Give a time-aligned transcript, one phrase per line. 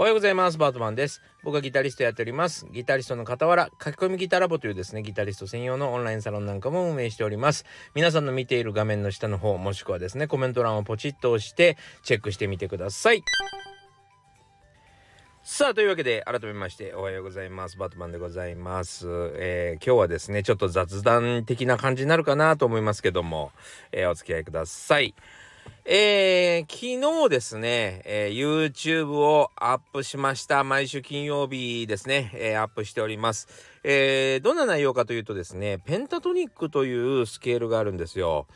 [0.00, 0.56] おはようございます。
[0.56, 1.20] バートマンです。
[1.44, 2.66] 僕はギタリストやっております。
[2.72, 7.66] ギタリストの傍ら、書き込みギタラボというですね、ギタリスト専用のオンラインサロンなんかも運営しております。
[7.94, 13.22] 皆さんの見ている画面の下の方、もしくはですね、コメント欄をポチッと押してチェックしてみてください。
[15.42, 17.76] さあ、というわけで、改めまして、おはようございます。
[17.76, 19.06] バートマンでございます。
[19.34, 23.52] えー、今日はですね、ちょっと雑談的な感じになるかなと思いますけども、
[23.92, 25.14] えー、お付き合いください。
[25.92, 30.62] えー、昨日ですね、えー、YouTube をアップしました。
[30.62, 33.48] 毎週金曜日ですね、えー、アップしております。
[33.82, 38.46] えー、どんな内容かというとですね、ペンタトニックというスケールがあるんですよ。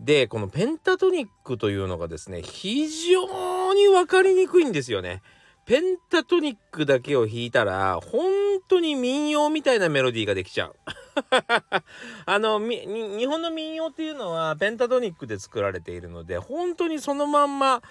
[0.00, 5.22] で、このペンタトニックというのがですね、非常にわかりにくいんですよね。
[5.66, 8.32] ペンタトニックだけを弾いたら、本
[8.66, 10.74] 当に民謡みたいなメロディーができちゃう。
[12.26, 17.82] あの日本の民謡っていうのはペンタトニックで作られているので本当にそのまんま、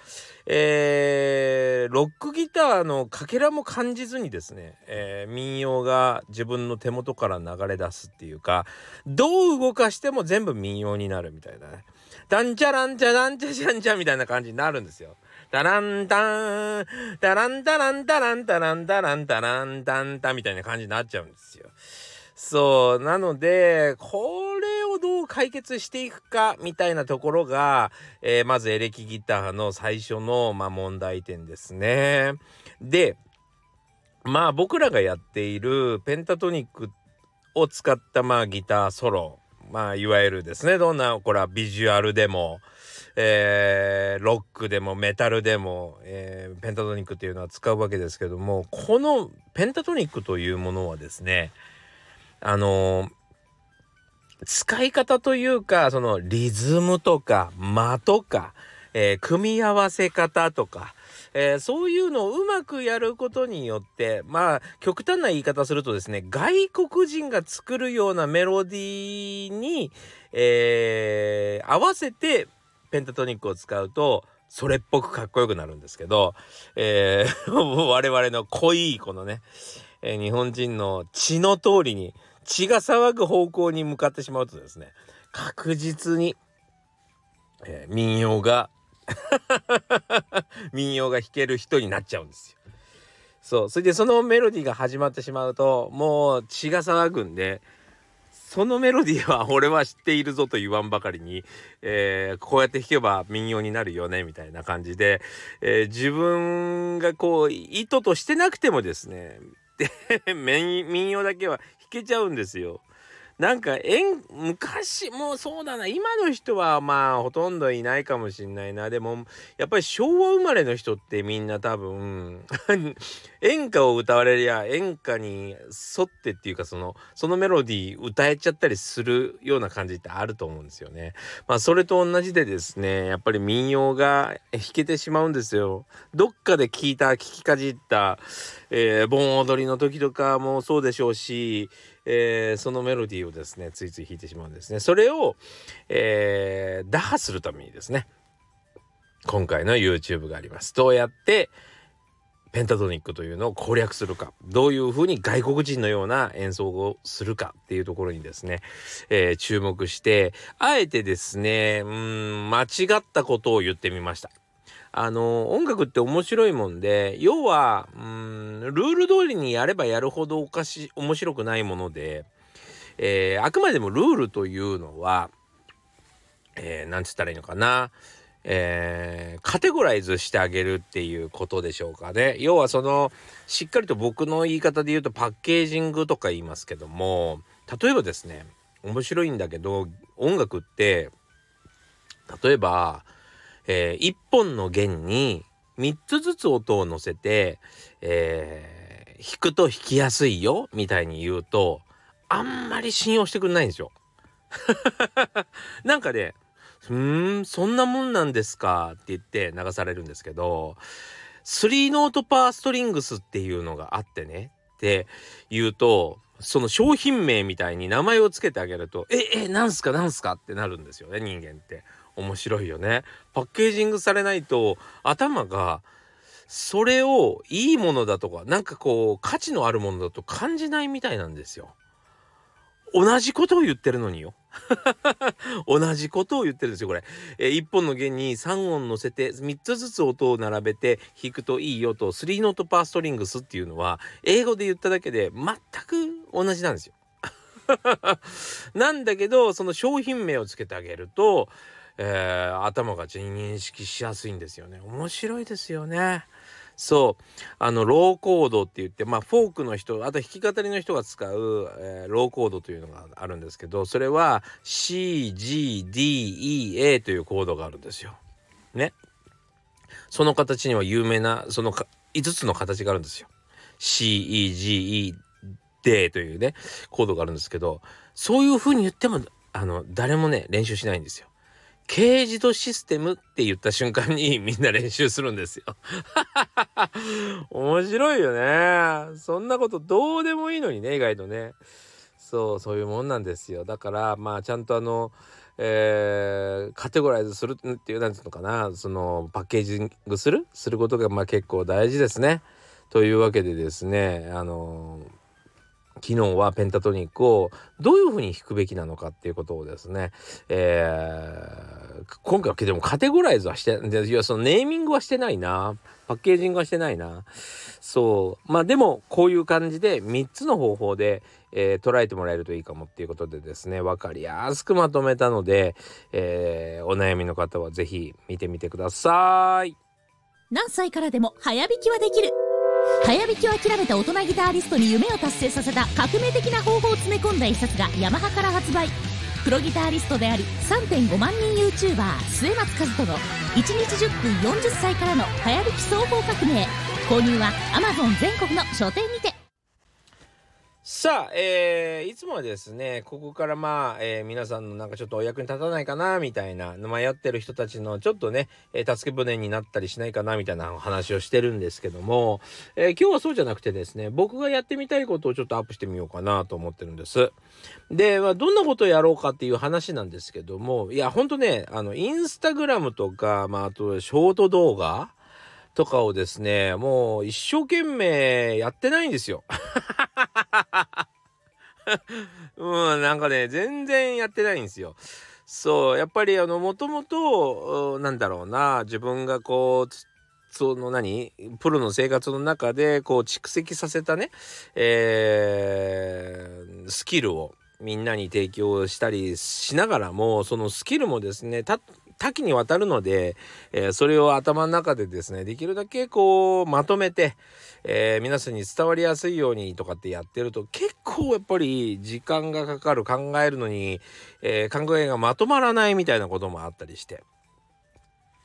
[0.46, 8.66] えー、ロックギターのかけらも感じずにですね、えー、民謡が自分の手元から流れ出すっていうか
[9.06, 11.84] どう動かしても全部民謡になるみたいなね。
[12.28, 15.16] ダンチャランチャランチャチャンチャみたいな感じになるんですよ。
[15.50, 16.86] タランタン、
[17.20, 21.70] タランタランタランタランタランタランタンタみたいな感じになっちゃうんですよ。
[22.42, 23.04] そう。
[23.04, 32.32] なので、これをどう解決していくか、みたいなところが、えー、まずエレキギターの最初の、まあ、問題点ですね。
[32.80, 33.18] で、
[34.24, 36.88] まあ僕らがやっているペンタトニック
[37.54, 39.38] を使ったまあギターソロ、
[39.70, 42.60] まあいわゆるですね、どんな、これはビジュアルでも、
[43.16, 51.52] えー、ロックでもメタルでも、えー、ペンタトニックっていうのは使うわけですけども、このペンタトニックというものはですね、
[52.40, 53.10] あのー、
[54.46, 58.54] 使い方というか、そのリズムとか間とか、
[58.94, 60.94] えー、組み合わせ方とか、
[61.32, 69.92] えー、そういうのをうまくやることによって、まあ、極端な言い方するとですね、外国人が作るようなメロディーに、
[70.32, 72.48] えー、合わせて
[72.90, 76.34] ペンタトニックを使うと、それっぽくかっこよくなるんですけど、
[76.74, 79.42] えー、 我々の濃いこのね、
[80.02, 82.14] え、日本人の血の通りに
[82.44, 84.92] 血が騒ぐ方向に向かってしまうとですね
[85.32, 86.36] 確実に、
[87.66, 88.70] えー、民謡が
[90.72, 92.72] 民謡が弾ける人になっちゃうんですよ。
[93.42, 97.62] そうそれでそのメロディーが始まってしまうともう血が騒ぐんで
[98.50, 101.44] そのメロディーは俺は知っているぞと言わんばかりに、
[101.82, 105.22] えー、こうやって弾けば民謡になるよねみたいな感じで、
[105.60, 109.38] えー、自分がこう意図としてなくてもですね
[109.78, 112.82] で 民謡だけはけちゃうんですよ。
[113.40, 119.24] なんか演昔もうそうだな今の人はまあほとんどいないかもしんないなでも
[119.56, 122.44] やっぱり昭和生まれの人ってみんな多分
[123.40, 131.14] 演歌を歌われりゃ演歌に沿ってっていうかそのそのメロディー歌えちゃったりするような感じってあると思うんですよね。
[131.48, 135.86] まあそれと同じでですねやっぱり民謡が弾けてしまうんですよ。
[136.14, 138.18] どっかで聞いた聞きかじった、
[138.68, 141.70] えー、盆踊りの時とかもそうでしょうし
[142.04, 144.80] えー、そのメロディーをですねついつい弾いてしまうんですね。
[144.80, 145.36] それを、
[145.88, 148.06] えー、打破するためにですね
[149.26, 150.74] 今回の YouTube があります。
[150.74, 151.50] どうやって
[152.52, 158.60] ペンタトニックというのを攻略するかどういうふうに外国人のような演奏をするかっていうところにですね、
[159.08, 164.30] えー、注目してあえてですねうん間違ったことを言ってみました。
[164.92, 172.24] あの音楽って面白いもんで要はうんルール通りにやればやるほどおかし面白くないもので、
[172.98, 175.30] えー、あくまでもルールというのは、
[176.56, 177.92] えー、つったらいいのかな、
[178.42, 182.36] えー、カテゴライズしてあげるっていうことでしょうかね。
[182.40, 183.12] 要はその
[183.46, 187.42] しっかりと僕の言い方で言うとパッケージングとか言いますけども
[187.80, 188.44] 例えばですね
[188.82, 189.86] 面白いんだけど
[190.16, 191.10] 音楽って
[192.42, 193.04] 例えば
[193.72, 195.44] えー、1本の弦に
[195.78, 197.60] 3つずつ音を乗せて、
[198.00, 201.80] えー、弾くと弾きやすいよみたいに言うと
[202.28, 203.92] あんまり信用してくんないんですよ。
[205.84, 206.34] なんかね
[206.90, 210.76] 「うんそんなもんなんですか」って言って流されるんですけど
[211.44, 215.06] 3ノートパーストリングスっていうのがあってねって
[215.48, 221.84] 言うとその商品名みたいに名前を付けてあげると「ええなんすかなんすか?」ってなるんですよね人間って。
[222.16, 223.02] 面白いよね。
[223.32, 225.82] パッケージングされないと頭が
[226.48, 231.74] それをいいものだとかなんかこう価値のあるものだと感じないみたいなんですよ。
[232.92, 234.34] 同じことを言ってるのによ。
[235.66, 237.04] 同じことを言ってるんですよこれ、
[237.38, 246.94] えー、1本の弦に3音乗せて3つずつ音を並べて弾くといいよと3ノートパーストリングスっていうのは英語で言っただけで全く同じなんですよ。
[248.74, 251.48] なんだけどその商品名をつけてあげると、
[252.02, 254.80] えー、頭が認識しやすいんですよね。
[254.86, 256.24] 面白いですよね。
[256.74, 257.22] そう
[257.58, 265.82] あのローコードって言ってまあフォークの人あと弾き語りの人が使う、えー、ローコードというのがあるんですけどそれは CGDEA
[267.02, 268.16] というコードがあるんですよ。
[268.72, 268.94] ね。
[270.08, 273.28] その形には有名なその5つの形があるんですよ。
[273.78, 275.12] CEGED
[275.82, 276.54] というね
[276.88, 277.82] コードがあるんですけど
[278.14, 279.20] そういう風に言っても
[279.52, 281.29] あの誰もね練習しないんですよ。
[281.92, 285.64] 軽自動システムって言った瞬間に みんな練習するんですよ
[287.50, 289.18] 面白いよね。
[289.18, 291.52] そんなことどうでもいいのにね、意外とね。
[292.16, 293.64] そう、そういうもんなんですよ。
[293.64, 295.10] だから、まあ、ちゃんとあの、
[295.58, 300.46] えー、カテゴライズするっていう、なんていうのかな、その、パッケージングする？
[300.54, 302.40] することが、まあ、結構大事ですね。
[302.90, 305.20] というわけでですね、あのー
[306.02, 310.12] 昨日はペンタトニックをどういうふうに弾くべきなのかっていうことをですね、
[310.48, 311.79] えー、
[312.22, 315.76] 今回はでもカテゴライズはしていやそのネーミングはしてないな。
[316.06, 317.24] パッケージングはしてないな。
[317.80, 318.52] そう。
[318.52, 323.80] まあでもこういう感じで3つの方法で、えー、捉えてもらえるといいかもっていうことでですね。
[323.82, 325.76] 分かりやすくまとめたので、
[326.12, 329.76] えー、お悩みの方は是非見てみてください。
[330.50, 332.30] 何歳からでも早弾きはできる。
[333.04, 338.88] 早弾きを諦めた大人ギタリストに夢を達成させた革命的な方法を詰め込んだ一冊がヤマハから発売。
[339.44, 343.18] プロギタリストであり3.5万人 YouTuber 末松和人の
[343.54, 343.72] 1日
[344.04, 346.66] 10分40歳からの早弾き総合革命
[347.08, 349.39] 購入は Amazon 全国の書店にて。
[350.82, 362.40] さあ、えー、いつもはですね、ここからまあ、えー、皆さんのなんかちょっとお役に立たないかな、みたいな、迷ってる人たちのちょっとね、えー、助け舟になったりしないかな、みたいな話をしてるんですけども、
[362.76, 367.30] えー、今日はそうじゃなくてですね、僕がやってみたいことをちょっとアップしてみようかなと思ってるんです。
[367.90, 375.10] で、まあ、どんなことをやろうかっていう話なんですけども、いや、ほんとね、あの、インスタグラムとか、まあ、あと、ショート動画
[375.74, 379.44] とかをですね、もう一生懸命やってないんですよ。
[382.56, 384.96] う、なんかね、全然やってないんですよ。
[385.46, 389.94] そう、やっぱりあの、もともと、なんだろうな、自分がこう、
[390.50, 394.30] その何プロの生活の中でこう蓄積させたね、
[394.74, 401.62] えー、スキルをみんなに提供したりしながらもそのスキルもですね
[402.20, 403.34] 多岐にわたるので、
[403.72, 407.34] えー、それを頭の中でですねできるだけこうまとめて、
[407.82, 414.02] えー、皆さんに伝わりやすいようにとかってやってると結構やっぱり時間がかかる考えるのに、
[414.42, 417.24] えー、考えがまとまらないみたいなこともあったりして、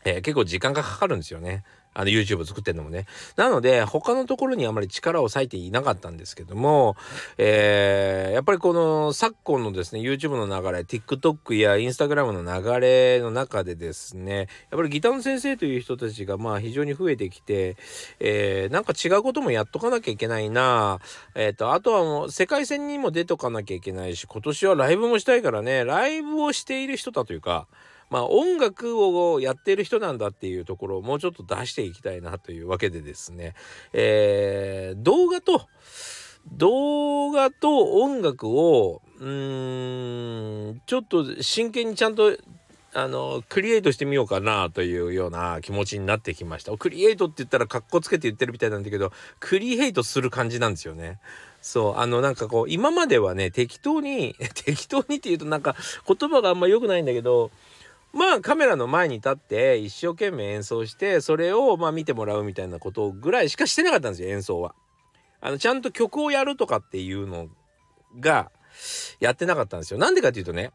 [0.06, 1.66] え結構時間がかかるんですよね。
[1.96, 3.08] あの YouTube 作ってんのもね。
[3.38, 6.98] なので他のところにあまり力を割いていなかったんですけども、
[7.38, 17.78] えー、やっぱりこの昨今のですね YouTube の流れ TikTok や Instagram の流れの中でですねやっぱりギターの先生という人たちがまあ非常に増えてきて、
[18.20, 21.00] えー、なんか違うこともやっとかなきゃいけないな
[21.34, 27.68] えっ、ー、とあとはもう世界戦にも出とかなきゃいけないし今年はライブもしたいからねライブをしている人だというか
[28.10, 33.54] まあ音楽をやってる人なんだっていうところをもうちょっと出していきたいなというわけでですね、
[33.94, 35.68] えー、動画と
[36.52, 42.38] 動画と音楽をうーんちょっと真剣にちゃんと
[42.98, 46.76] あのクリエイトしてみようかなというような気持ちになってきました。
[46.78, 51.20] クリエイトって言ったらかっこつけて言ってるみたいなんだけどクリエイトする感じなんですよね。
[51.62, 55.76] そうあのなんかこう今まではね適当に 適当にって言うとなんか
[56.08, 57.52] 言葉があんま良くないんだけど
[58.16, 64.74] まあカメラの前に立って一生懸命演奏してそれをまあ見てもらうみたいなことぐらいしかしてなかったんですよ演奏は。
[65.42, 67.50] あのちゃんと曲をやるとかっていうの
[68.20, 68.52] が
[69.20, 70.00] やってなかったんですよ。
[70.00, 70.72] なんでかっていうとね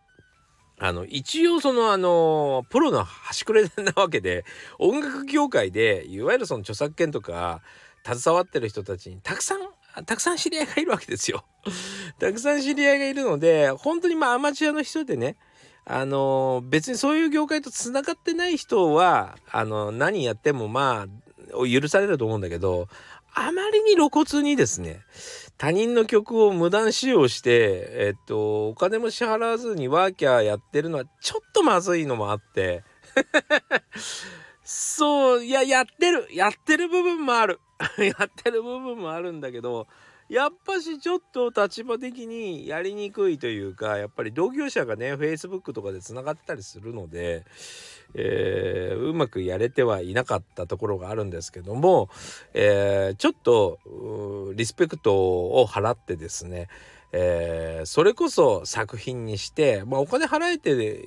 [0.79, 4.45] あの一応そのあのプロの端くれなわけで
[4.79, 7.63] 音楽業界でいわゆるその著作権とか
[8.05, 9.61] 携わってる人たちにたくさん
[10.05, 11.43] たくさん知り合いがいるわけですよ。
[12.19, 15.37] たくさん知り合いがいるので本当にまあアマチュアの人でね
[15.93, 22.87] あの別にそういう業界とつながってない人はあの何やってもまあ許されると思うんだけど
[23.35, 25.01] あまりに露骨にですね
[25.59, 32.85] 他人の曲を無断使用してえっとお金も支払わずにワーキャーやってるのはちょっとまずいのもあって
[34.63, 37.61] そういややってるやってる部分もある。
[37.99, 39.87] やってる部分もあるんだけど
[40.31, 47.45] やっぱしちょっと立場的にやりにくいというかやっぱり同業者がね Facebook とかでつながってたりするので、
[48.15, 52.09] えー、うまくやれてはいなかったところがあるんですけども、
[52.55, 53.81] えー、ちょっと
[54.55, 56.69] リスペクトを払ってですね
[57.13, 61.05] えー、それこそ作品にして、まあ、お金払えて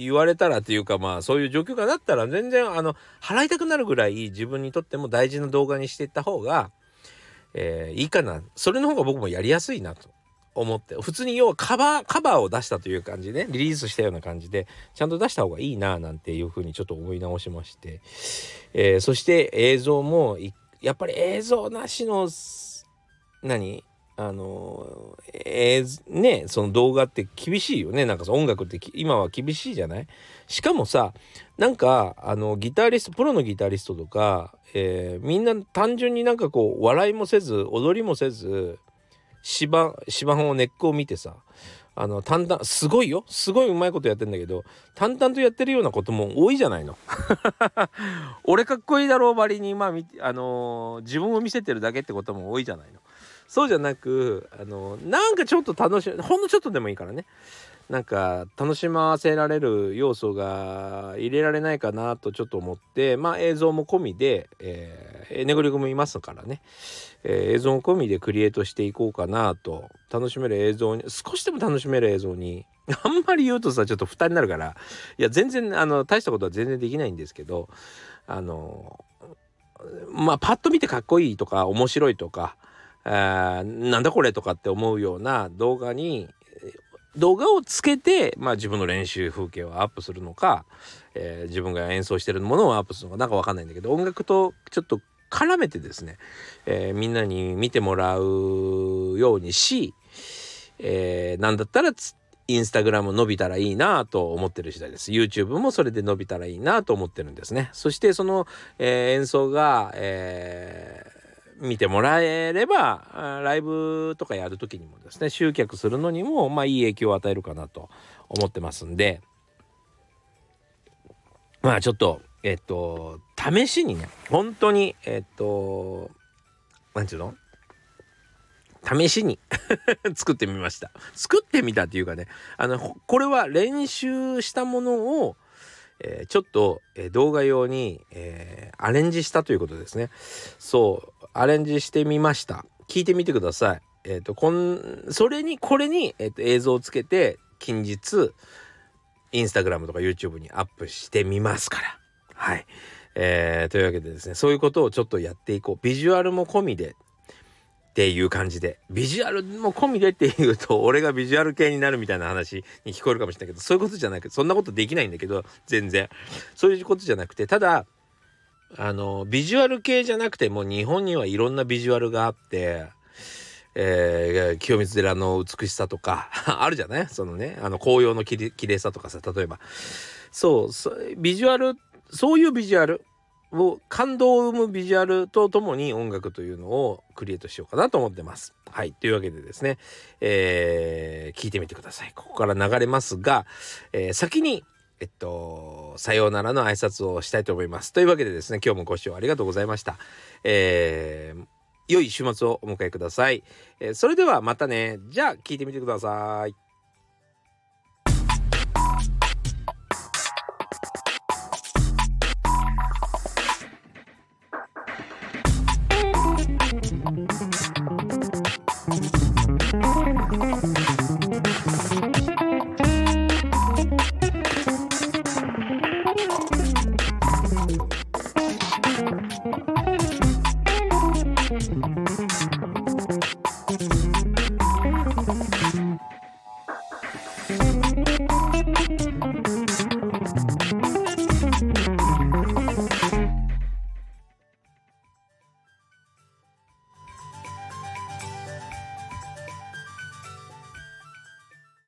[0.00, 6.72] 言われたらというかまあそういう状況がなったら全然あの払いたくなるぐらい自分にとっても大事な動画にしていった方が、
[7.54, 8.42] えー、いいかな。
[8.56, 10.10] それの方が僕もやりやすいなと
[10.54, 10.94] 思って。
[11.00, 18.00] 普通に要はカバーカバーを出したという感じでリリースしたような感じでちゃんと出した方がいいななんていうふうにちょっと思い直しまして、
[18.72, 20.38] えー、そして映像も
[20.80, 22.28] やっぱり映像なしの
[23.42, 23.84] 何？
[24.16, 30.06] あのえー、ねその動画って厳しいよねなんか音楽って今は厳しいじゃない？
[30.46, 31.12] しかもさ
[31.58, 38.78] なんかあのギタリストプロのギタリストとか、えー、みんな単純になんかこう笑いもせず踊りもせず
[39.42, 41.34] 芝芝生を根っこを見てさ
[41.96, 46.96] あの淡々すごいよすごいうまいことやってんだけど淡々とやってるようなことも多いじゃないの？
[48.44, 49.86] 俺かっこいいだろうばりにま
[50.20, 53.00] ああの、自分を見せてるだけってことも多いじゃないの？
[53.54, 57.24] そうじゃなくあのなんかちょっと楽しほんのちょっとでもいいからね。
[57.88, 66.62] なんか楽しませられる要素が入れられないかなとちょっと思ってまあ映像も込みで、えー、ネゴリもいますからね、
[67.22, 72.66] えー、映像も込みでクリエイトしていこうかなと楽しめる映像に少しでも楽しめる映像に
[73.04, 74.74] あんまり言うとさちょっと負担になるから
[75.16, 77.68] いや全然あの大したことは全然できないんですけど
[78.26, 79.04] あの
[80.08, 82.56] まあパッと見てかっこいいとか面白いとか
[83.04, 86.28] なんだこれとかって思うような動画に
[87.16, 90.64] 動画をつけて、まあ、自分の練習風景をアップするのか、
[91.14, 96.18] えー、自分が演奏してるものをアップするのかなんかわかんないんだけど音楽とちょっと絡めてですね、
[96.66, 99.94] えー、みんなに見てもらうようにし、
[100.78, 101.92] えー、なんだったら
[102.46, 105.12] インスタグラム伸びたらいいなと思ってる次第です。
[105.12, 107.70] YouTube もそれで伸びたらいいなと思ってるんですね。
[107.72, 108.46] そしてその、
[108.78, 111.10] えー、演奏が、え
[111.60, 117.88] 見てもらえればライブとかやる時にもですね集客するのにもまあいい影響を与えるかなと
[118.28, 119.20] 思ってますんで。
[121.62, 126.10] まあちょっとえっと試しにね本当にえっと
[126.94, 127.34] 何て言うの？
[128.86, 129.38] 試しに
[130.14, 130.90] 作ってみました。
[131.14, 132.26] 作ってみたっていうかね
[132.58, 135.36] あのこれは練習したものを
[136.06, 140.10] えー、ちょっと、え、動画用に、えー、アレンジしたということですね。
[140.58, 142.66] そう、アレンジしてみました。
[142.88, 143.80] 聞いてみてください。
[144.04, 148.32] えっ、と、こん、それに、これに、えっ、と、映像をつけて、近日、
[149.32, 151.98] インスタグラムとか YouTube にアップしてみますから。
[152.34, 152.66] はい。
[153.14, 155.78] えー、というわけでですね、そういうことをちょっとやっていこう。
[155.80, 156.96] ビジュアルも込みで
[157.94, 158.80] っていう感じで。
[158.90, 166.08] ビジュアルも込みでっていうと俺がビジュアル系になるみたいな話に聞こえるかもしれないけどそういうことじゃなくてそんなことできないんだけど全然。
[166.56, 167.86] そういうことじゃなくてただ
[168.76, 172.86] あのビジュアル系じゃなくても日本にはいろんなビジュアルがあって
[173.76, 177.06] えー、清水寺の美しさとか あるじゃない？
[177.08, 179.60] そのねあの紅葉のきれいさとかさ例えば。
[180.32, 181.74] そうビジュアル
[182.10, 183.04] そういうビジュアル
[183.62, 188.54] を感動を生むビジュアルとともに音楽というのをクリエイトしようかなと思ってます。
[188.70, 188.92] はい。
[188.92, 189.78] というわけでですね、
[190.20, 192.12] えー、聞いてみてください。
[192.14, 193.46] ここから流れますが、
[193.92, 194.64] えー、先に、
[195.00, 197.92] えっと、さようならの挨拶をしたいと思います。
[197.92, 199.96] というわけでですね、今日もご視聴ありがとうございました。
[200.42, 201.44] えー、
[201.88, 203.44] 良い週末をお迎えください。
[203.80, 204.98] えー、それではまたね。
[205.08, 206.63] じゃあ聞いてみてください。